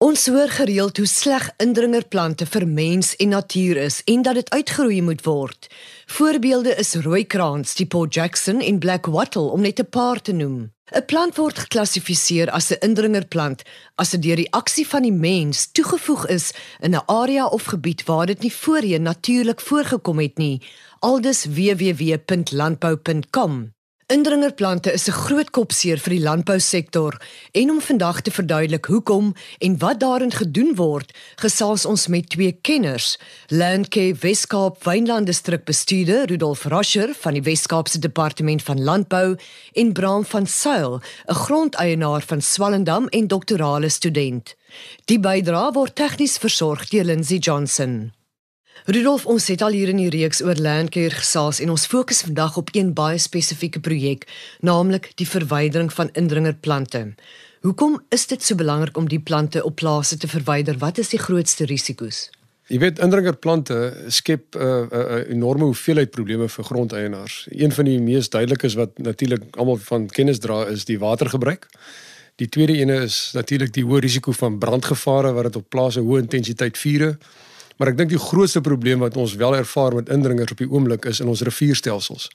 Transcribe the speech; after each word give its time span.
Ons 0.00 0.22
hoor 0.32 0.48
gereeld 0.48 0.96
hoe 0.96 1.06
sleg 1.06 1.50
indringerplante 1.60 2.46
vir 2.48 2.64
mens 2.64 3.12
en 3.20 3.28
natuur 3.34 3.76
is 3.76 4.00
en 4.08 4.22
dat 4.24 4.34
dit 4.38 4.50
uitgeroei 4.50 5.02
moet 5.04 5.20
word. 5.26 5.66
Voorbeelde 6.06 6.72
is 6.80 6.94
rooikraans, 7.04 7.74
die 7.76 7.86
Paul 7.86 8.06
Jackson 8.08 8.60
en 8.64 8.78
black 8.80 9.06
wattle 9.12 9.52
om 9.52 9.60
net 9.60 9.80
'n 9.80 9.88
paar 9.90 10.22
te 10.22 10.32
noem. 10.32 10.72
'n 10.96 11.04
Plant 11.04 11.36
word 11.36 11.58
geklassifiseer 11.58 12.50
as 12.50 12.70
'n 12.70 12.76
indringerplant 12.80 13.62
as 13.94 14.10
dit 14.10 14.22
deur 14.22 14.36
die 14.36 14.52
aksie 14.52 14.88
van 14.88 15.02
die 15.02 15.12
mens 15.12 15.72
toegevoeg 15.72 16.26
is 16.26 16.52
in 16.80 16.94
'n 16.94 17.02
area 17.06 17.46
of 17.46 17.64
gebied 17.64 18.04
waar 18.04 18.26
dit 18.26 18.40
nie 18.40 18.54
voorheen 18.54 19.02
natuurlik 19.02 19.60
voorgekom 19.60 20.18
het 20.18 20.38
nie. 20.38 20.62
Aldus 20.98 21.44
www.landbou.com 21.44 23.72
Indringerplante 24.10 24.92
is 24.92 25.06
'n 25.08 25.12
groot 25.12 25.50
kopseer 25.50 25.98
vir 25.98 26.10
die 26.10 26.22
landbousektor 26.22 27.14
en 27.52 27.70
om 27.70 27.80
vandag 27.80 28.20
te 28.20 28.30
verduidelik 28.30 28.84
hoekom 28.84 29.34
en 29.58 29.78
wat 29.78 30.00
daarin 30.00 30.32
gedoen 30.32 30.74
word, 30.74 31.12
gesels 31.36 31.84
ons 31.86 32.06
met 32.06 32.28
twee 32.28 32.52
kenners, 32.52 33.18
Landcare 33.48 34.14
Weskaap 34.14 34.84
Wynland 34.84 35.26
Distrik 35.26 35.64
bestuurder 35.64 36.26
Rudolf 36.26 36.64
Rascher 36.64 37.14
van 37.14 37.32
die 37.32 37.42
Weskaapse 37.42 37.98
Departement 37.98 38.62
van 38.62 38.82
Landbou 38.82 39.36
en 39.72 39.92
Bram 39.92 40.24
van 40.24 40.46
Sail, 40.46 41.00
'n 41.28 41.34
grondeienaar 41.34 42.22
van 42.22 42.42
Swellendam 42.42 43.06
en 43.08 43.26
doktorale 43.26 43.88
student. 43.88 44.56
Die 45.04 45.20
bydrae 45.20 45.72
word 45.72 45.94
tegnies 45.94 46.38
versorg 46.38 46.88
deur 46.88 47.04
Lindsey 47.04 47.38
Johnson. 47.38 48.12
Rudolf, 48.88 49.26
ons 49.26 49.46
het 49.52 49.60
al 49.60 49.74
hier 49.76 49.90
in 49.92 49.98
die 50.00 50.08
reeks 50.08 50.40
oor 50.40 50.56
landcare 50.56 51.12
gesels 51.12 51.58
en 51.60 51.68
ons 51.70 51.84
fokus 51.86 52.22
vandag 52.24 52.56
op 52.56 52.70
een 52.72 52.94
baie 52.96 53.18
spesifieke 53.20 53.80
projek, 53.80 54.24
naamlik 54.64 55.10
die 55.20 55.28
verwydering 55.28 55.92
van 55.92 56.08
indringerplante. 56.16 57.02
Hoekom 57.60 57.98
is 58.08 58.24
dit 58.26 58.42
so 58.42 58.56
belangrik 58.56 58.96
om 58.96 59.08
die 59.08 59.20
plante 59.20 59.60
op 59.64 59.76
plase 59.76 60.16
te 60.16 60.28
verwyder? 60.28 60.78
Wat 60.80 60.98
is 60.98 61.12
die 61.12 61.20
grootste 61.20 61.68
risiko's? 61.68 62.30
Jy 62.72 62.78
weet 62.80 63.02
indringerplante 63.04 63.76
skep 64.08 64.56
'n 64.56 64.62
uh, 64.62 64.64
uh, 64.64 64.98
uh, 64.98 65.28
enorme 65.28 65.64
hoeveelheid 65.64 66.10
probleme 66.10 66.48
vir 66.48 66.64
grondeienaars. 66.64 67.48
Een 67.50 67.72
van 67.72 67.84
die 67.84 68.00
mees 68.00 68.28
duidelikes 68.28 68.74
wat 68.74 68.98
natuurlik 68.98 69.56
almal 69.56 69.76
van 69.76 70.06
kennis 70.06 70.38
dra 70.38 70.64
is 70.66 70.84
die 70.84 70.98
watergebruik. 70.98 71.68
Die 72.36 72.48
tweede 72.48 72.72
ene 72.72 73.02
is 73.02 73.32
natuurlik 73.32 73.72
die 73.72 73.84
hoë 73.84 74.00
risiko 74.00 74.32
van 74.32 74.58
brandgevare 74.58 75.32
wat 75.32 75.44
dit 75.44 75.56
op 75.56 75.68
plase 75.68 76.00
hoë 76.00 76.20
intensiteit 76.20 76.78
vure 76.78 77.18
Maar 77.80 77.94
ek 77.94 77.96
dink 77.96 78.10
die 78.12 78.20
grootste 78.20 78.60
probleem 78.60 79.00
wat 79.00 79.16
ons 79.16 79.38
wel 79.40 79.54
ervaar 79.56 79.94
met 79.96 80.10
indringers 80.12 80.52
op 80.52 80.58
die 80.60 80.68
oomblik 80.68 81.06
is 81.08 81.22
in 81.24 81.30
ons 81.32 81.40
rivierstelsels. 81.40 82.26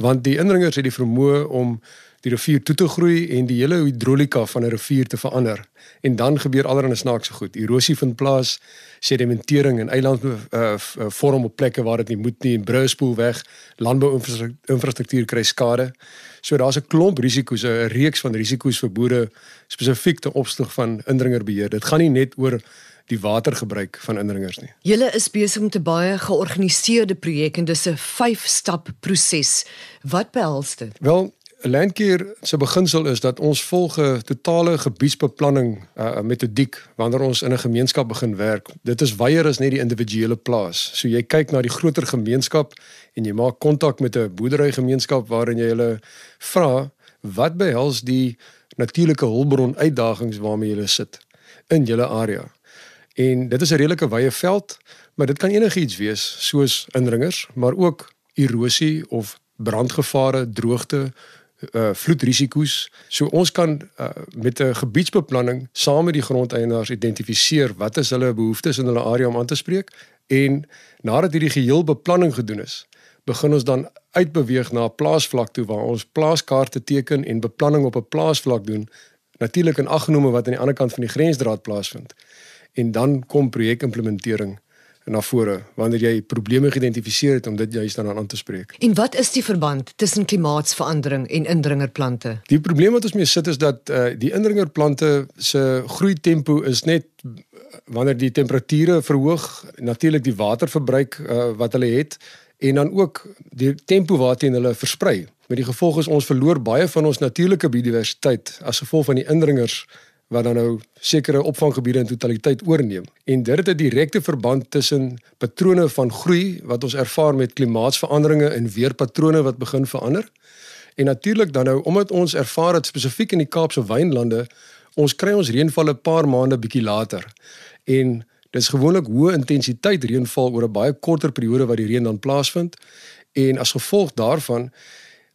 Want 0.00 0.24
die 0.24 0.38
indringers 0.40 0.78
het 0.80 0.86
die 0.88 0.94
vermoë 0.94 1.42
om 1.52 1.74
die 2.22 2.30
rivier 2.30 2.62
toe 2.62 2.74
te 2.78 2.86
groei 2.88 3.24
en 3.36 3.46
die 3.46 3.58
hele 3.60 3.80
hidrolika 3.84 4.44
van 4.46 4.64
'n 4.64 4.70
rivier 4.70 5.06
te 5.06 5.16
verander. 5.16 5.64
En 6.00 6.16
dan 6.16 6.38
gebeur 6.38 6.66
allerlei 6.66 6.94
snaakse 6.94 7.32
goed. 7.32 7.56
Erosie 7.56 7.96
vind 7.96 8.16
plaas, 8.16 8.60
sedimentering 9.00 9.80
en 9.80 9.88
eiland 9.88 10.24
uh, 10.24 10.32
uh, 10.50 10.76
vorm 11.08 11.44
op 11.44 11.56
plekke 11.56 11.82
waar 11.82 11.96
dit 11.96 12.08
nie 12.08 12.16
moet 12.16 12.42
nie 12.42 12.56
en 12.56 12.64
bruispoel 12.64 13.14
weg, 13.14 13.44
landbouinfrastruktuur 13.76 15.24
kry 15.24 15.42
skade. 15.42 15.92
So 16.40 16.56
daar's 16.56 16.76
'n 16.76 16.86
klomp 16.86 17.18
risiko's, 17.18 17.62
'n 17.62 17.86
reeks 17.86 18.20
van 18.20 18.32
risiko's 18.34 18.78
vir 18.78 18.92
boere 18.92 19.30
spesifiek 19.66 20.18
te 20.18 20.32
opsig 20.32 20.72
van 20.72 21.00
indringerbeheer. 21.06 21.68
Dit 21.68 21.84
gaan 21.84 21.98
nie 21.98 22.10
net 22.10 22.34
oor 22.36 22.60
die 23.06 23.20
watergebruik 23.20 23.98
van 24.00 24.18
indringers 24.18 24.58
nie. 24.58 24.70
Julle 24.86 25.10
is 25.14 25.30
besig 25.30 25.62
met 25.62 25.76
'n 25.76 25.82
baie 25.82 26.18
georganiseerde 26.18 27.14
projek 27.14 27.56
en 27.56 27.64
dis 27.64 27.86
'n 27.86 27.96
5-stap 27.96 28.88
proses. 29.00 29.66
Wat 30.02 30.30
behels 30.30 30.76
dit? 30.76 30.92
Wel, 31.00 31.34
Landcare 31.64 32.34
se 32.40 32.56
beginsel 32.56 33.06
is 33.06 33.20
dat 33.20 33.40
ons 33.40 33.62
volg 33.62 34.00
'n 34.00 34.20
totale 34.24 34.78
gebiedsbeplanning 34.78 35.84
uh, 35.96 36.20
metodiek 36.20 36.88
wanneer 36.96 37.20
ons 37.20 37.42
in 37.42 37.52
'n 37.52 37.58
gemeenskap 37.58 38.08
begin 38.08 38.36
werk. 38.36 38.68
Dit 38.82 39.00
is 39.00 39.16
wyeer 39.16 39.46
as 39.46 39.58
net 39.58 39.70
die 39.70 39.80
individuele 39.80 40.36
plaas. 40.36 40.90
So 40.94 41.08
jy 41.08 41.22
kyk 41.22 41.50
na 41.50 41.60
die 41.60 41.70
groter 41.70 42.06
gemeenskap 42.06 42.72
en 43.14 43.24
jy 43.24 43.32
maak 43.32 43.58
kontak 43.58 44.00
met 44.00 44.16
'n 44.16 44.34
boerderygemeenskap 44.34 45.28
waarin 45.28 45.58
jy 45.58 45.68
hulle 45.68 46.00
vra 46.38 46.90
wat 47.20 47.56
behels 47.56 48.00
die 48.00 48.36
natuurlike 48.76 49.24
hulpbron 49.24 49.76
uitdagings 49.76 50.38
waarmee 50.38 50.76
jy 50.76 50.86
sit 50.86 51.18
in 51.68 51.84
julle 51.84 52.06
area. 52.06 52.52
En 53.14 53.48
dit 53.48 53.60
is 53.62 53.70
'n 53.70 53.76
redelike 53.76 54.08
wye 54.08 54.30
veld, 54.30 54.78
maar 55.14 55.26
dit 55.26 55.38
kan 55.38 55.50
enigiets 55.50 55.96
wees 55.96 56.36
soos 56.38 56.86
indringers, 56.90 57.48
maar 57.54 57.74
ook 57.76 58.12
erosie 58.34 59.10
of 59.10 59.40
brandgevare, 59.56 60.50
droogte, 60.50 61.12
uh 61.70 61.90
vloedrisiko's. 61.94 62.90
So 63.08 63.26
ons 63.26 63.52
kan 63.52 63.80
uh, 64.00 64.08
met 64.36 64.60
'n 64.60 64.74
gebiedsbeplanning 64.74 65.68
saam 65.72 66.04
met 66.04 66.14
die 66.14 66.22
grondeienaars 66.22 66.90
identifiseer 66.90 67.74
wat 67.76 67.96
is 67.96 68.10
hulle 68.10 68.34
behoeftes 68.34 68.78
in 68.78 68.86
hulle 68.86 69.02
area 69.02 69.28
om 69.28 69.36
aan 69.36 69.46
te 69.46 69.54
spreek 69.54 69.90
en 70.26 70.64
nadat 71.00 71.32
hierdie 71.32 71.50
geheel 71.50 71.84
beplanning 71.84 72.34
gedoen 72.34 72.60
is, 72.60 72.86
begin 73.24 73.52
ons 73.52 73.64
dan 73.64 73.88
uitbeweeg 74.10 74.72
na 74.72 74.84
'n 74.84 74.94
plaasvlak 74.94 75.52
toe 75.52 75.64
waar 75.64 75.84
ons 75.84 76.04
plaaskaarte 76.04 76.84
teken 76.84 77.24
en 77.24 77.40
beplanning 77.40 77.84
op 77.84 77.96
'n 77.96 78.08
plaasvlak 78.08 78.66
doen. 78.66 78.88
Natuurlik 79.38 79.78
in 79.78 79.86
aggenome 79.86 80.30
wat 80.30 80.46
aan 80.46 80.52
die 80.52 80.60
ander 80.60 80.74
kant 80.74 80.92
van 80.92 81.00
die 81.00 81.12
grensdraad 81.12 81.62
plaasvind 81.62 82.14
en 82.72 82.92
dan 82.92 83.26
kom 83.26 83.50
projekimplementering 83.50 84.58
na 85.04 85.20
vore 85.20 85.60
wanneer 85.74 86.04
jy 86.06 86.12
probleme 86.22 86.70
geïdentifiseer 86.70 87.40
het 87.40 87.46
om 87.46 87.56
dit 87.56 87.72
juist 87.72 87.96
dan 87.96 88.10
aan 88.10 88.26
te 88.26 88.36
spreek. 88.36 88.74
En 88.78 88.94
wat 88.94 89.16
is 89.18 89.32
die 89.32 89.44
verband 89.44 89.92
tussen 89.96 90.24
klimaatsverandering 90.24 91.28
en 91.28 91.48
indringerplante? 91.56 92.36
Die 92.50 92.60
probleem 92.60 92.92
wat 92.92 93.04
ons 93.08 93.16
mee 93.18 93.28
sit 93.28 93.46
is 93.46 93.58
dat 93.58 93.90
uh, 93.90 94.12
die 94.18 94.32
indringerplante 94.32 95.26
se 95.36 95.82
groei 95.86 96.14
tempo 96.14 96.60
is 96.60 96.84
net 96.84 97.06
wanneer 97.92 98.16
die 98.16 98.30
temperature 98.30 99.02
verhoog, 99.02 99.48
natuurlik 99.76 100.24
die 100.24 100.36
waterverbruik 100.36 101.18
uh, 101.18 101.50
wat 101.58 101.72
hulle 101.72 101.90
het 101.96 102.18
en 102.62 102.74
dan 102.74 102.92
ook 102.94 103.24
die 103.50 103.74
tempo 103.74 104.16
waarteen 104.16 104.52
hulle 104.52 104.74
versprei. 104.74 105.26
Met 105.50 105.58
die 105.58 105.66
gevolg 105.66 105.98
is 105.98 106.08
ons 106.08 106.26
verloor 106.26 106.62
baie 106.62 106.86
van 106.88 107.06
ons 107.06 107.18
natuurlike 107.18 107.68
biodiversiteit 107.68 108.54
as 108.62 108.78
gevolg 108.84 109.10
van 109.10 109.18
die 109.18 109.26
indringers 109.28 109.82
wat 110.32 110.44
dan 110.44 110.54
nou 110.56 110.80
sekere 111.00 111.42
opvanggebiede 111.42 111.98
in 111.98 112.06
totaliteit 112.06 112.62
oorneem. 112.66 113.04
En 113.24 113.42
dit 113.42 113.56
het 113.56 113.68
'n 113.68 113.76
direkte 113.76 114.22
verband 114.22 114.70
tussen 114.70 115.16
patrone 115.38 115.88
van 115.88 116.12
groei 116.12 116.60
wat 116.64 116.84
ons 116.84 116.94
ervaar 116.94 117.34
met 117.34 117.52
klimaatsveranderinge 117.52 118.48
en 118.48 118.68
weerpatrone 118.68 119.42
wat 119.42 119.56
begin 119.56 119.86
verander. 119.86 120.28
En 120.94 121.04
natuurlik 121.04 121.52
dan 121.52 121.64
nou 121.64 121.82
omdat 121.82 122.10
ons 122.10 122.34
ervaar 122.34 122.72
dit 122.72 122.86
spesifiek 122.86 123.32
in 123.32 123.38
die 123.38 123.46
Kaapse 123.46 123.86
wynlande, 123.86 124.46
ons 124.94 125.14
kry 125.14 125.32
ons 125.32 125.50
reënval 125.50 125.88
'n 125.88 126.00
paar 126.00 126.28
maande 126.28 126.58
bietjie 126.58 126.82
later. 126.82 127.32
En 127.84 128.26
dis 128.50 128.68
gewoonlik 128.68 129.06
hoë 129.06 129.32
intensiteit 129.32 130.04
reënval 130.04 130.52
oor 130.52 130.64
'n 130.64 130.72
baie 130.72 130.92
korter 130.92 131.32
periode 131.32 131.66
wat 131.66 131.76
die 131.76 131.86
reën 131.86 132.02
dan 132.02 132.18
plaasvind. 132.18 132.76
En 133.32 133.58
as 133.58 133.72
gevolg 133.72 134.12
daarvan 134.14 134.72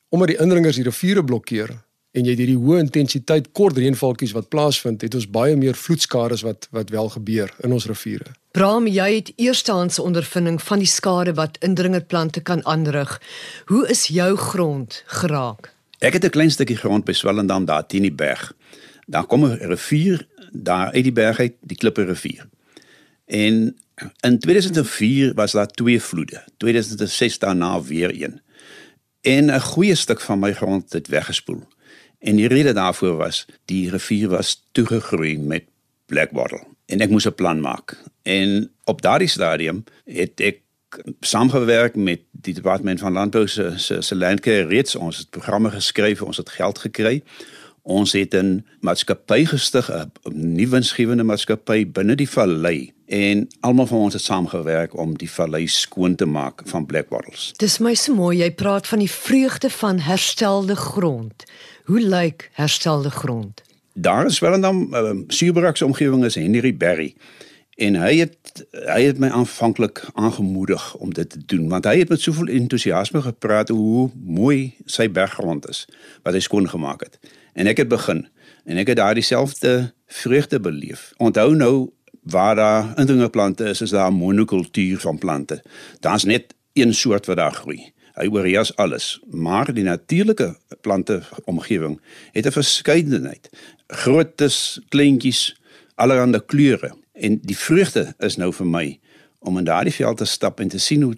omdat 0.10 0.28
die 0.28 0.40
indringers 0.40 0.76
die 0.76 0.84
riviere 0.84 1.24
blokkeer, 1.24 1.70
en 2.18 2.26
jy 2.26 2.34
het 2.34 2.42
hierdie 2.42 2.58
hoë 2.58 2.82
intensiteit 2.82 3.52
kort 3.58 3.78
reënvalkies 3.78 4.34
wat 4.34 4.50
plaasvind, 4.54 5.04
het 5.06 5.16
ons 5.18 5.28
baie 5.30 5.56
meer 5.60 5.78
vloedskade 5.78 6.40
wat 6.46 6.68
wat 6.74 6.92
wel 6.94 7.10
gebeur 7.14 7.54
in 7.66 7.76
ons 7.78 7.86
riviere. 7.90 8.34
Bram, 8.58 8.88
jy 8.90 9.08
het 9.20 9.32
eerstehandse 9.38 10.02
ondervinding 10.02 10.58
van 10.64 10.82
die 10.82 10.90
skade 10.90 11.36
wat 11.38 11.60
indringerplante 11.66 12.42
kan 12.42 12.64
aanrig. 12.66 13.20
Hoe 13.70 13.86
is 13.94 14.08
jou 14.10 14.32
grond 14.50 15.04
geraak? 15.20 15.74
Ek 16.00 16.14
het 16.14 16.26
'n 16.26 16.30
klein 16.30 16.52
stukkie 16.52 16.78
grond 16.78 17.06
by 17.06 17.14
Swellendam 17.14 17.66
daar 17.66 17.86
teen 17.86 18.02
die 18.02 18.14
berg. 18.14 18.54
Daar 19.06 19.26
kom 19.26 19.46
'n 19.46 19.58
rivier 19.62 20.28
daar 20.52 20.92
uit 20.92 21.04
die 21.04 21.12
berg 21.12 21.40
uit, 21.40 21.54
die 21.62 21.78
Klippe 21.78 22.04
rivier. 22.04 22.48
En 23.26 23.78
in 24.22 24.40
2004 24.40 25.34
was 25.34 25.52
daar 25.52 25.68
twee 25.68 26.02
vloede. 26.02 26.44
2006 26.58 27.40
daarna 27.40 27.82
weer 27.82 28.24
een. 28.24 28.42
En 29.22 29.46
'n 29.46 29.62
goeie 29.62 29.96
stuk 29.96 30.22
van 30.22 30.40
my 30.40 30.54
grond 30.54 30.94
het 30.94 31.08
weggespoel. 31.08 31.64
En 32.28 32.36
die 32.36 32.48
rede 32.48 32.74
daarvoor 32.74 33.16
was 33.16 33.46
die 33.66 33.90
rivier 33.90 34.30
was 34.30 34.64
toegegroei 34.72 35.38
met 35.40 35.64
blackwater 36.06 36.60
en 36.86 37.00
ek 37.00 37.10
moes 37.10 37.28
'n 37.28 37.36
plan 37.36 37.60
maak. 37.60 37.96
En 38.24 38.72
op 38.84 39.02
daardie 39.02 39.28
stadium 39.28 39.84
het 40.06 40.40
ek 40.40 40.60
saamgewerk 41.20 41.96
met 41.96 42.20
die 42.32 42.54
departement 42.54 43.00
van 43.00 43.14
landbou 43.14 43.48
se 43.48 43.74
se, 43.76 44.02
se 44.02 44.16
landcare 44.16 44.68
reeds 44.68 44.96
ons 44.96 45.18
het 45.18 45.30
programme 45.30 45.70
geskryf, 45.70 46.22
ons 46.22 46.38
het 46.38 46.50
geld 46.50 46.80
gekry. 46.80 47.24
Ons 47.82 48.12
het 48.12 48.36
'n 48.36 48.66
maatskappy 48.80 49.46
gestig, 49.46 49.92
'n 49.92 50.12
nuwe 50.32 50.70
winsgewende 50.70 51.24
maatskappy 51.24 51.92
binne 51.92 52.16
die 52.16 52.30
vallei 52.30 52.94
en 53.06 53.48
almal 53.60 53.88
van 53.88 53.98
ons 53.98 54.14
het 54.14 54.24
saamgewerk 54.24 54.98
om 54.98 55.18
die 55.18 55.32
vallei 55.32 55.68
skoon 55.68 56.16
te 56.16 56.26
maak 56.26 56.62
van 56.66 56.86
blackwattles. 56.86 57.54
Dis 57.58 57.78
my 57.78 57.94
so 57.94 58.14
mooi 58.14 58.38
jy 58.38 58.52
praat 58.52 58.88
van 58.88 59.00
die 59.00 59.12
vreugde 59.12 59.70
van 59.70 60.00
herstelde 60.00 60.76
grond. 60.76 61.44
Hoe 61.88 62.00
lyk 62.00 62.50
herstelde 62.54 63.10
grond? 63.10 63.62
Daar 63.94 64.26
is 64.26 64.40
wel 64.40 64.54
en 64.54 64.62
dan 64.62 64.88
uh, 64.92 64.98
ehm, 64.98 65.24
Suibrugse 65.28 65.86
omgewing 65.86 66.26
is 66.26 66.36
Henry 66.36 66.78
Berry. 66.78 67.16
En 67.76 67.96
hy 67.96 68.18
het 68.18 68.66
hy 68.72 69.02
het 69.06 69.20
my 69.24 69.30
aanvanklik 69.30 70.04
aangemoedig 70.14 70.96
om 70.96 71.14
dit 71.14 71.30
te 71.30 71.40
doen 71.46 71.70
want 71.70 71.86
hy 71.88 71.98
het 72.00 72.10
met 72.10 72.22
soveel 72.22 72.48
entoesiasme 72.48 73.22
gepraat 73.22 73.70
hoe 73.70 74.10
mooi 74.26 74.76
sy 74.86 75.08
berggrond 75.12 75.70
is 75.70 75.86
wat 76.28 76.36
hy 76.36 76.44
skoon 76.44 76.68
gemaak 76.70 77.08
het. 77.08 77.20
En 77.54 77.72
ek 77.72 77.80
het 77.86 77.88
begin 77.88 78.26
en 78.66 78.84
ek 78.84 78.92
het 78.92 79.00
daardie 79.00 79.24
selfde 79.24 79.94
vreugde 80.08 80.60
beleef. 80.60 81.14
Onthou 81.18 81.56
nou 81.56 81.90
waar 82.28 82.56
daar 82.56 82.98
indringerplante 83.00 83.70
is, 83.72 83.82
is 83.82 83.96
daar 83.96 84.12
monokultuur 84.14 85.00
van 85.00 85.18
plante. 85.18 85.64
Daar's 86.00 86.28
net 86.28 86.52
een 86.74 86.94
soort 86.94 87.26
wat 87.26 87.40
daar 87.40 87.54
groei. 87.64 87.94
Hy 88.18 88.28
oorheers 88.34 88.76
alles, 88.82 89.20
maar 89.30 89.70
die 89.74 89.86
natuurlike 89.86 90.56
plante 90.82 91.22
omgewing 91.46 92.00
het 92.34 92.46
'n 92.46 92.52
verskeidenheid. 92.52 93.50
Grootes, 93.88 94.80
kleintjies, 94.90 95.62
allerlei 95.96 96.46
kleure. 96.46 96.96
En 97.14 97.40
die 97.42 97.58
vreugde 97.58 98.14
is 98.18 98.36
nou 98.38 98.54
vir 98.54 98.66
my 98.66 99.00
om 99.40 99.58
in 99.58 99.64
daardie 99.64 99.94
veld 99.94 100.18
te 100.18 100.26
stap 100.26 100.60
en 100.60 100.68
te 100.68 100.80
sien 100.80 101.02
hoe 101.02 101.16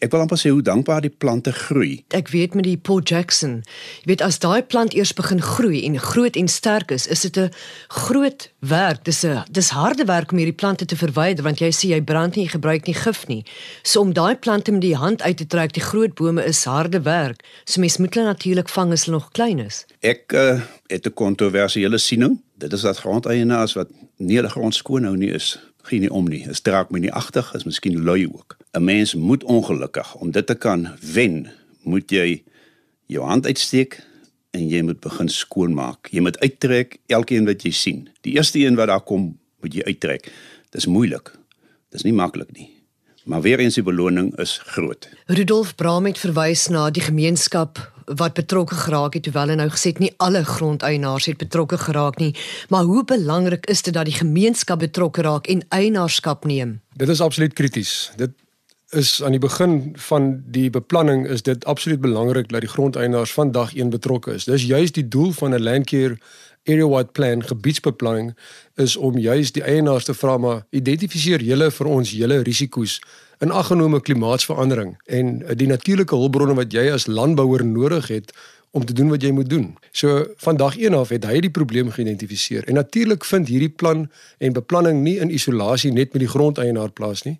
ek 0.00 0.14
wil 0.14 0.22
amper 0.24 0.38
sê 0.40 0.48
hoe 0.48 0.62
dankbaar 0.64 1.02
die 1.04 1.12
plante 1.12 1.52
groei. 1.52 2.04
Ek 2.16 2.30
weet 2.32 2.54
met 2.56 2.64
die 2.64 2.78
Paul 2.80 3.02
Jackson, 3.04 3.58
jy 4.02 4.14
weet 4.14 4.22
as 4.24 4.38
daai 4.40 4.64
plant 4.64 4.94
eers 4.96 5.12
begin 5.16 5.42
groei 5.44 5.82
en 5.84 5.98
groot 6.00 6.38
en 6.40 6.48
sterk 6.48 6.94
is, 6.94 7.06
is 7.06 7.26
dit 7.26 7.36
'n 7.36 7.50
groot 7.88 8.48
werk. 8.60 9.04
Dis 9.04 9.24
'n 9.24 9.44
dis 9.50 9.68
harde 9.68 10.04
werk 10.04 10.32
om 10.32 10.38
hierdie 10.38 10.56
plante 10.56 10.86
te 10.86 10.96
verwyder 10.96 11.44
want 11.44 11.60
jy 11.60 11.70
sê 11.70 11.88
jy 11.92 12.00
brand 12.00 12.36
nie, 12.36 12.44
jy 12.44 12.50
gebruik 12.56 12.86
nie 12.86 12.94
gif 12.94 13.26
nie. 13.28 13.44
So 13.82 14.00
om 14.00 14.12
daai 14.12 14.36
plante 14.36 14.72
met 14.72 14.80
die 14.80 14.96
hand 14.96 15.22
uit 15.22 15.36
te 15.36 15.46
trek, 15.46 15.72
die 15.72 15.82
groot 15.82 16.14
bome 16.14 16.44
is 16.44 16.64
harde 16.64 17.02
werk. 17.02 17.44
So 17.64 17.80
mens 17.80 17.98
moet 17.98 18.14
hulle 18.14 18.26
natuurlik 18.26 18.68
vang 18.68 18.92
as 18.92 19.04
hulle 19.04 19.18
nog 19.18 19.30
klein 19.32 19.58
is. 19.58 19.84
Ek 20.00 20.32
uh, 20.32 20.60
het 20.88 21.06
'n 21.06 21.12
kontroversiële 21.12 21.98
siening. 21.98 22.40
Dit 22.58 22.72
is 22.72 22.80
dat 22.80 22.98
grondeienaars 22.98 23.74
wat 23.74 23.88
nie 24.16 24.36
hulle 24.36 24.50
grond 24.50 24.74
skoon 24.74 25.04
hou 25.04 25.16
nie 25.16 25.30
is 25.30 25.58
geen 25.88 26.00
nie 26.00 26.10
om 26.10 26.28
nie. 26.28 26.42
Is 26.48 26.60
draak 26.64 26.90
my 26.90 26.98
nie 26.98 27.12
agtig, 27.12 27.52
is 27.54 27.64
miskien 27.64 28.02
lui 28.04 28.26
ook. 28.26 28.56
'n 28.72 28.84
Mens 28.84 29.14
moet 29.14 29.44
ongelukkig 29.44 30.14
om 30.14 30.30
dit 30.30 30.46
te 30.46 30.54
kan 30.54 30.88
wen, 31.00 31.48
moet 31.82 32.10
jy 32.10 32.42
jou 33.06 33.24
hand 33.24 33.46
uitsteek 33.46 34.02
en 34.50 34.68
jy 34.68 34.82
moet 34.82 35.00
begin 35.00 35.28
skoonmaak. 35.28 36.08
Jy 36.10 36.20
moet 36.20 36.38
uittrek 36.38 36.98
elkeen 37.06 37.44
wat 37.44 37.62
jy 37.62 37.70
sien. 37.70 38.08
Die 38.20 38.34
eerste 38.34 38.58
een 38.58 38.74
wat 38.74 38.86
daar 38.86 39.00
kom, 39.00 39.38
moet 39.60 39.74
jy 39.74 39.82
uittrek. 39.82 40.32
Dis 40.70 40.86
moeilik. 40.86 41.32
Dis 41.90 42.02
nie 42.02 42.12
maklik 42.12 42.52
nie. 42.52 42.70
Maar 43.24 43.40
weer 43.40 43.58
eens 43.58 43.74
die 43.74 43.82
beloning 43.82 44.38
is 44.38 44.60
groot. 44.64 45.08
Rudolf 45.26 45.74
Braam 45.74 46.04
het 46.06 46.18
verwys 46.18 46.68
na 46.68 46.90
die 46.90 47.02
gemeenskap 47.02 47.93
wat 48.06 48.34
betrokke 48.34 48.74
geraak 48.74 49.14
het, 49.14 49.22
terwyl 49.22 49.48
hy 49.48 49.54
nou 49.54 49.68
gesê 49.72 49.92
het 49.94 49.98
nie 49.98 50.12
alle 50.16 50.44
grondeienaars 50.44 51.26
het 51.26 51.38
betrokke 51.38 51.78
geraak 51.78 52.18
nie, 52.18 52.34
maar 52.68 52.84
hoe 52.84 53.04
belangrik 53.04 53.66
is 53.66 53.82
dit 53.82 53.94
dat 53.94 54.04
die 54.04 54.16
gemeenskap 54.16 54.78
betrokke 54.78 55.22
raak 55.22 55.46
en 55.46 55.64
eienaarskap 55.68 56.44
neem? 56.44 56.80
Dit 56.96 57.08
is 57.08 57.20
absoluut 57.20 57.52
krities. 57.52 58.12
Dit 58.16 58.30
is 58.94 59.22
aan 59.22 59.34
die 59.34 59.42
begin 59.42 59.94
van 60.06 60.42
die 60.46 60.70
beplanning 60.70 61.26
is 61.26 61.42
dit 61.42 61.64
absoluut 61.64 62.00
belangrik 62.00 62.48
dat 62.52 62.60
die 62.60 62.70
grondeienaars 62.70 63.32
van 63.32 63.52
dag 63.52 63.74
1 63.74 63.90
betrokke 63.90 64.34
is. 64.34 64.44
Dis 64.44 64.66
juis 64.66 64.92
die 64.92 65.08
doel 65.08 65.32
van 65.32 65.54
'n 65.54 65.62
landcare 65.62 66.18
area 66.64 66.88
wide 66.88 67.12
plan 67.12 67.44
gebiedsbeplanning 67.44 68.32
is 68.80 68.96
om 68.96 69.18
juis 69.18 69.52
die 69.52 69.62
eienaars 69.62 70.04
te 70.04 70.14
vra 70.14 70.38
maar 70.38 70.64
identifiseer 70.70 71.42
julle 71.44 71.70
vir 71.70 71.86
ons 71.86 72.10
julle 72.10 72.40
risiko's 72.42 73.00
in 73.44 73.50
aggenome 73.50 74.00
klimaatsverandering 74.00 74.96
en 75.06 75.38
die 75.60 75.68
natuurlike 75.68 76.16
hulpbronne 76.16 76.56
wat 76.56 76.72
jy 76.72 76.88
as 76.92 77.06
landbouer 77.06 77.64
nodig 77.64 78.08
het 78.08 78.32
om 78.74 78.84
te 78.84 78.92
doen 78.92 79.08
wat 79.08 79.22
jy 79.22 79.30
moet 79.30 79.48
doen. 79.48 79.76
So 79.94 80.24
van 80.42 80.56
dag 80.56 80.76
1 80.76 80.94
af 80.98 81.12
het 81.14 81.26
hy 81.28 81.38
die 81.44 81.50
probleem 81.50 81.92
geïdentifiseer. 81.94 82.64
En 82.66 82.74
natuurlik 82.74 83.24
vind 83.24 83.48
hierdie 83.48 83.70
plan 83.70 84.08
en 84.38 84.56
beplanning 84.56 85.04
nie 85.04 85.18
in 85.22 85.30
isolasie 85.30 85.92
net 85.92 86.12
met 86.12 86.24
die 86.24 86.30
grondeienaar 86.30 86.90
plaas 86.90 87.22
nie. 87.22 87.36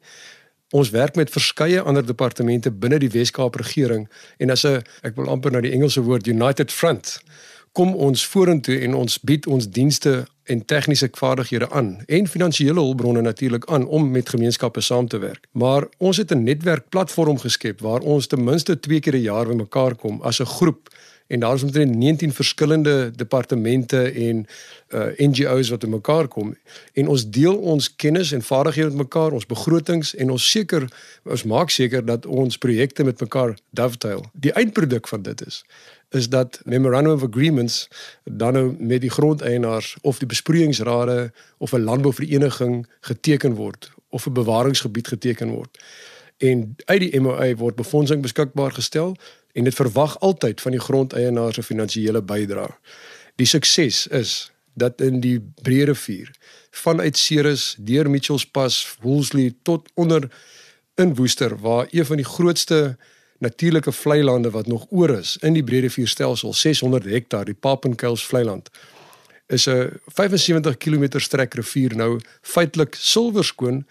Ons 0.71 0.91
werk 0.95 1.19
met 1.19 1.31
verskeie 1.31 1.83
ander 1.83 2.07
departemente 2.07 2.71
binne 2.71 3.01
die 3.03 3.11
Wes-Kaap 3.11 3.59
regering 3.59 4.07
en 4.39 4.51
as 4.51 4.65
'n 4.65 4.83
ek 5.03 5.17
wil 5.17 5.29
amper 5.29 5.51
na 5.51 5.61
die 5.61 5.73
Engelse 5.73 6.03
woord 6.03 6.27
United 6.27 6.73
Front 6.73 7.19
kom 7.75 7.95
ons 7.95 8.23
vorentoe 8.31 8.77
en 8.87 8.95
ons 8.95 9.17
bied 9.27 9.47
ons 9.51 9.67
dienste 9.67 10.13
en 10.53 10.61
tegniese 10.71 11.09
vaardighede 11.19 11.67
aan 11.75 11.89
en 12.07 12.29
finansiële 12.29 12.81
hulpbronne 12.81 13.23
natuurlik 13.25 13.67
aan 13.73 13.87
om 13.87 14.11
met 14.11 14.29
gemeenskappe 14.29 14.81
saam 14.81 15.09
te 15.09 15.19
werk. 15.19 15.49
Maar 15.53 15.87
ons 15.99 16.17
het 16.17 16.31
'n 16.31 16.45
netwerkplatform 16.45 17.39
geskep 17.39 17.81
waar 17.81 18.01
ons 18.01 18.27
ten 18.27 18.45
minste 18.45 18.81
2 18.81 19.01
keer 19.01 19.15
'n 19.15 19.27
jaar 19.31 19.47
bymekaar 19.47 19.95
kom 19.95 20.23
as 20.23 20.41
'n 20.41 20.47
groep 20.47 20.89
en 21.27 21.41
daar 21.41 21.55
is 21.55 21.63
omtrent 21.63 21.95
19 21.95 22.33
verskillende 22.33 23.11
departemente 23.17 24.03
en 24.11 24.47
uh, 24.89 25.07
NGOs 25.17 25.69
wat 25.69 25.81
bymekaar 25.81 26.29
kom 26.29 26.57
en 26.93 27.09
ons 27.09 27.31
deel 27.31 27.57
ons 27.57 27.97
kennis 27.97 28.33
en 28.33 28.43
vaardighede 28.43 28.89
met 28.89 28.97
mekaar, 29.07 29.33
ons 29.33 29.47
begrotings 29.47 30.15
en 30.15 30.31
ons 30.31 30.51
seker 30.51 30.89
ons 31.23 31.45
maak 31.45 31.71
seker 31.71 32.05
dat 32.05 32.27
ons 32.27 32.59
projekte 32.59 33.05
met 33.05 33.21
mekaar 33.21 33.57
dovetail. 33.71 34.25
Die 34.33 34.53
eindproduk 34.53 35.09
van 35.09 35.23
dit 35.23 35.47
is 35.47 35.65
is 36.15 36.29
dat 36.29 36.61
memorandum 36.65 37.13
of 37.13 37.23
agreements 37.23 37.89
dan 38.25 38.53
nou 38.53 38.77
met 38.79 39.01
die 39.01 39.11
grondeienaars 39.11 39.97
of 40.03 40.19
die 40.19 40.29
besproeiingsrade 40.31 41.33
of 41.59 41.73
'n 41.73 41.83
landbouvereniging 41.83 42.87
geteken 43.01 43.55
word 43.55 43.91
of 44.09 44.27
'n 44.27 44.33
bewaringsgebied 44.33 45.09
geteken 45.09 45.49
word. 45.49 45.79
En 46.37 46.77
uit 46.85 47.01
die 47.01 47.21
MOA 47.21 47.55
word 47.55 47.77
befondsing 47.77 48.23
beskikbaar 48.23 48.73
gestel 48.73 49.17
en 49.53 49.65
dit 49.65 49.75
verwag 49.75 50.19
altyd 50.21 50.61
van 50.61 50.71
die 50.71 50.81
grondeienaars 50.81 51.59
'n 51.59 51.63
finansiële 51.63 52.23
bydrae. 52.23 52.71
Die 53.37 53.47
sukses 53.47 54.07
is 54.07 54.53
dat 54.75 55.01
in 55.01 55.21
die 55.21 55.41
Breë 55.63 55.85
rivier 55.85 56.31
vanuit 56.71 57.17
Ceres 57.17 57.77
deur 57.79 58.11
Mitchells 58.11 58.47
Pass, 58.47 58.97
Woolsley 59.01 59.55
tot 59.63 59.91
onder 59.95 60.31
in 60.95 61.15
Woester 61.15 61.59
waar 61.59 61.87
een 61.91 62.07
van 62.07 62.17
die 62.17 62.25
grootste 62.25 62.97
natuurlike 63.39 63.93
vlei 63.93 64.23
lande 64.23 64.51
wat 64.51 64.67
nog 64.67 64.87
oor 64.91 65.11
is 65.11 65.37
in 65.41 65.53
die 65.53 65.65
Breedevierstelsel 65.65 66.55
600 66.55 67.05
hektaar 67.05 67.45
die 67.45 67.55
Papenkuils 67.55 68.27
vlei 68.27 68.45
land 68.45 68.71
is 69.47 69.67
'n 69.67 70.01
75 70.07 70.77
km 70.77 71.19
strek 71.19 71.55
rivier 71.55 71.97
nou 71.97 72.21
feitelik 72.41 72.95
silwerskoon 72.95 73.87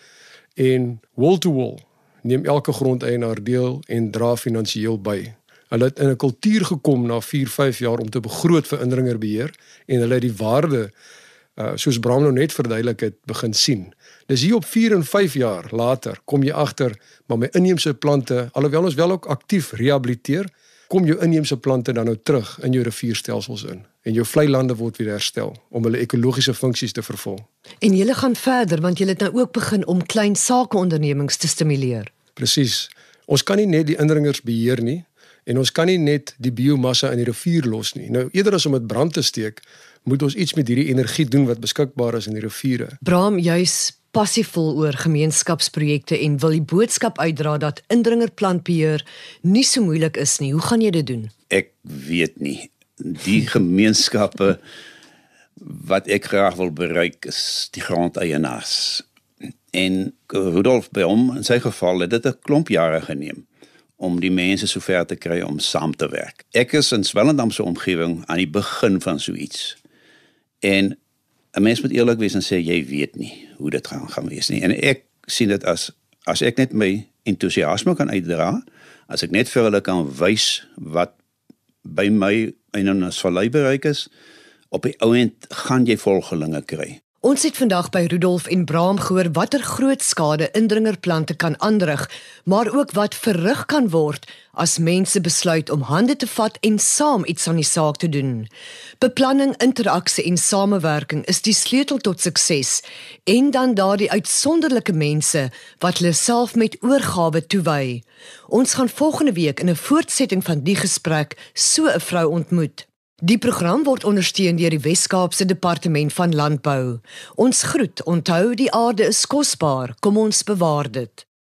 en 0.53 0.99
wall 1.13 1.37
to 1.37 1.53
wall 1.53 1.79
neem 2.23 2.45
elke 2.45 2.73
grondeienaar 2.73 3.43
deel 3.43 3.81
en 3.87 4.11
dra 4.11 4.35
finansiëel 4.35 4.99
by. 5.01 5.33
Hulle 5.73 5.89
het 5.89 5.99
in 5.99 6.09
'n 6.09 6.15
kultuur 6.15 6.65
gekom 6.65 7.05
na 7.07 7.21
4-5 7.21 7.79
jaar 7.79 7.97
om 7.97 8.09
te 8.09 8.19
begroot 8.19 8.67
vir 8.67 8.81
indringerbeheer 8.81 9.51
en 9.85 9.99
hulle 9.99 10.13
het 10.13 10.21
die 10.21 10.37
waarde 10.37 10.91
uh, 11.55 11.71
soos 11.75 11.99
Bram 11.99 12.21
nou 12.21 12.31
net 12.31 12.53
verduidelik 12.53 12.99
het 12.99 13.15
begin 13.25 13.53
sien. 13.53 13.93
Dis 14.25 14.41
hier 14.41 14.55
op 14.55 14.65
4 14.65 14.93
en 14.93 15.03
5 15.03 15.33
jaar 15.33 15.65
later 15.71 16.19
kom 16.23 16.43
jy 16.43 16.51
agter 16.51 16.95
maar 17.25 17.37
my 17.37 17.49
inheemse 17.51 17.93
plante 17.93 18.49
alhoewel 18.51 18.83
ons 18.83 18.95
wel 18.95 19.11
ook 19.11 19.25
aktief 19.25 19.71
rehabiliteer 19.71 20.49
kom 20.93 21.07
jou 21.09 21.17
inheemse 21.25 21.57
plante 21.57 21.93
dan 21.93 22.05
nou 22.05 22.17
terug 22.23 22.49
in 22.61 22.75
jou 22.75 22.83
rivierstelsels 22.85 23.63
in 23.71 23.81
en 24.03 24.13
jou 24.13 24.25
vlei 24.27 24.45
lande 24.49 24.75
word 24.77 24.99
weer 24.99 25.13
herstel 25.15 25.55
om 25.73 25.87
hulle 25.87 26.01
ekologiese 26.03 26.53
funksies 26.53 26.93
te 26.93 27.01
vervul. 27.01 27.39
En 27.79 27.95
jy 27.97 28.13
gaan 28.19 28.35
verder 28.37 28.83
want 28.83 28.99
jy 29.01 29.07
het 29.09 29.23
nou 29.23 29.31
ook 29.39 29.55
begin 29.55 29.85
om 29.87 30.03
klein 30.13 30.35
sakeondernemings 30.35 31.39
te 31.39 31.47
stimuleer. 31.47 32.11
Presies. 32.37 32.89
Ons 33.25 33.45
kan 33.47 33.57
nie 33.57 33.69
net 33.69 33.87
die 33.89 33.97
indringers 33.97 34.43
beheer 34.45 34.83
nie 34.83 34.99
en 35.49 35.57
ons 35.57 35.71
kan 35.71 35.89
nie 35.89 35.97
net 35.97 36.35
die 36.37 36.53
biomassa 36.53 37.11
in 37.11 37.23
die 37.23 37.27
rivier 37.31 37.65
los 37.67 37.95
nie. 37.97 38.11
Nou 38.13 38.27
eerder 38.31 38.59
as 38.59 38.67
om 38.69 38.77
dit 38.77 38.85
brand 38.87 39.15
te 39.15 39.23
steek, 39.25 39.63
moet 40.03 40.23
ons 40.23 40.35
iets 40.35 40.53
met 40.59 40.67
hierdie 40.67 40.91
energie 40.91 41.25
doen 41.25 41.47
wat 41.49 41.63
beskikbaar 41.63 42.19
is 42.19 42.29
in 42.29 42.37
die 42.37 42.43
riviere. 42.43 42.93
Braam 43.01 43.39
juis 43.39 43.95
passievol 44.13 44.75
oor 44.77 44.93
gemeenskapsprojekte 44.93 46.17
en 46.21 46.37
wil 46.41 46.53
die 46.55 46.65
boodskap 46.73 47.19
uitdra 47.19 47.57
dat 47.61 47.81
indringerplantbeheer 47.93 49.01
nie 49.41 49.65
so 49.65 49.81
moeilik 49.81 50.17
is 50.21 50.37
nie. 50.41 50.51
Hoe 50.53 50.61
gaan 50.61 50.83
jy 50.85 50.91
dit 50.93 51.07
doen? 51.09 51.29
Ek 51.49 51.71
weet 51.81 52.37
nie. 52.43 52.69
Die 53.25 53.41
gemeenskappe 53.49 54.57
wat 55.89 56.09
ek 56.11 56.29
graag 56.29 56.59
wil 56.59 56.69
bereik 56.75 57.25
is 57.29 57.69
die 57.73 57.81
grondeienaars. 57.81 59.01
En 59.73 60.13
Rudolf 60.29 60.91
by 60.93 61.05
hom 61.07 61.31
in 61.37 61.45
sy 61.47 61.57
geval 61.63 62.05
het 62.05 62.13
dit 62.13 62.25
'n 62.25 62.37
klomp 62.45 62.69
jare 62.69 63.01
geneem 63.01 63.47
om 63.97 64.19
die 64.19 64.31
mense 64.31 64.67
sover 64.67 65.05
te 65.05 65.15
kry 65.15 65.41
om 65.41 65.59
saam 65.59 65.95
te 65.95 66.07
werk. 66.09 66.45
Ek 66.51 66.73
is 66.73 66.91
in 66.91 67.03
Swellendam 67.03 67.51
se 67.51 67.63
omgewing 67.63 68.23
aan 68.25 68.37
die 68.37 68.49
begin 68.49 69.01
van 69.01 69.19
so 69.19 69.33
iets. 69.33 69.77
En 70.59 70.97
'n 71.53 71.61
mens 71.61 71.81
moet 71.81 71.91
eerlik 71.91 72.19
wees 72.19 72.33
en 72.33 72.41
sê 72.41 72.57
jy 72.61 72.85
weet 72.85 73.15
nie 73.15 73.52
hoe 73.63 73.71
dit 73.71 73.87
gaan 73.87 74.09
gaan 74.11 74.27
wees 74.27 74.51
nie. 74.51 74.61
En 74.65 74.75
ek 74.75 75.05
sien 75.31 75.51
dit 75.51 75.63
as 75.69 75.91
as 76.27 76.43
ek 76.43 76.59
net 76.59 76.71
my 76.75 76.91
entoesiasme 77.27 77.95
kan 77.99 78.11
uitdra, 78.11 78.61
as 79.11 79.23
ek 79.25 79.31
net 79.35 79.49
vir 79.51 79.67
hulle 79.67 79.81
kan 79.83 80.05
wys 80.19 80.63
wat 80.75 81.15
by 81.83 82.07
my 82.11 82.53
in 82.73 82.89
'n 82.89 83.11
vallei 83.11 83.49
bereik 83.49 83.85
is, 83.85 84.07
op 84.69 84.87
die 84.87 84.95
ouend 84.99 85.47
gaan 85.49 85.85
jy 85.85 85.97
volgelinge 85.97 86.63
kry. 86.65 87.01
Ons 87.23 87.45
het 87.47 87.55
vandag 87.55 87.85
by 87.95 88.01
Rudolf 88.11 88.49
en 88.51 88.65
Braam 88.67 88.97
gehoor 88.99 89.29
watter 89.31 89.61
groot 89.63 90.01
skade 90.03 90.49
indringerplante 90.59 91.37
kan 91.39 91.53
aanrig, 91.63 92.03
maar 92.43 92.67
ook 92.75 92.91
wat 92.91 93.15
verrig 93.15 93.61
kan 93.71 93.87
word 93.93 94.27
as 94.51 94.75
mense 94.77 95.21
besluit 95.23 95.71
om 95.71 95.87
hande 95.87 96.17
te 96.19 96.27
vat 96.27 96.59
en 96.67 96.75
saam 96.79 97.23
iets 97.25 97.47
aan 97.47 97.61
die 97.63 97.69
saak 97.69 98.01
te 98.03 98.11
doen. 98.11 98.49
Beplanning, 98.99 99.55
interaksie 99.63 100.27
en 100.27 100.37
samewerking 100.37 101.23
is 101.31 101.39
die 101.47 101.55
sleutel 101.55 102.03
tot 102.03 102.19
sukses 102.19 102.81
en 103.23 103.51
dan 103.55 103.79
daardie 103.79 104.11
uitsonderlike 104.11 104.91
mense 104.93 105.47
wat 105.79 106.03
hulle 106.03 106.11
self 106.11 106.59
met 106.59 106.75
oorgawe 106.83 107.47
toewy. 107.47 108.01
Ons 108.51 108.75
gaan 108.75 108.91
volgende 108.91 109.39
week 109.39 109.63
in 109.63 109.69
'n 109.69 109.83
voortsetting 109.87 110.43
van 110.43 110.67
die 110.67 110.75
gesprek 110.75 111.37
so 111.53 111.87
'n 111.87 111.99
vrou 111.99 112.27
ontmoet. 112.27 112.91
Die 113.23 113.37
program 113.37 113.85
word 113.87 114.03
ondersteun 114.03 114.57
deur 114.59 114.73
die 114.73 114.81
Wes-Kaapse 114.83 115.45
Departement 115.47 116.11
van 116.11 116.33
Landbou. 116.35 116.97
Ons 117.39 117.61
groet, 117.71 118.03
onthou 118.03 118.51
die 118.59 118.67
aarde 118.75 119.07
is 119.07 119.21
kosbaar, 119.31 119.93
kom 120.03 120.17
ons 120.19 120.43
bewaar 120.43 120.89
dit. 120.91 121.23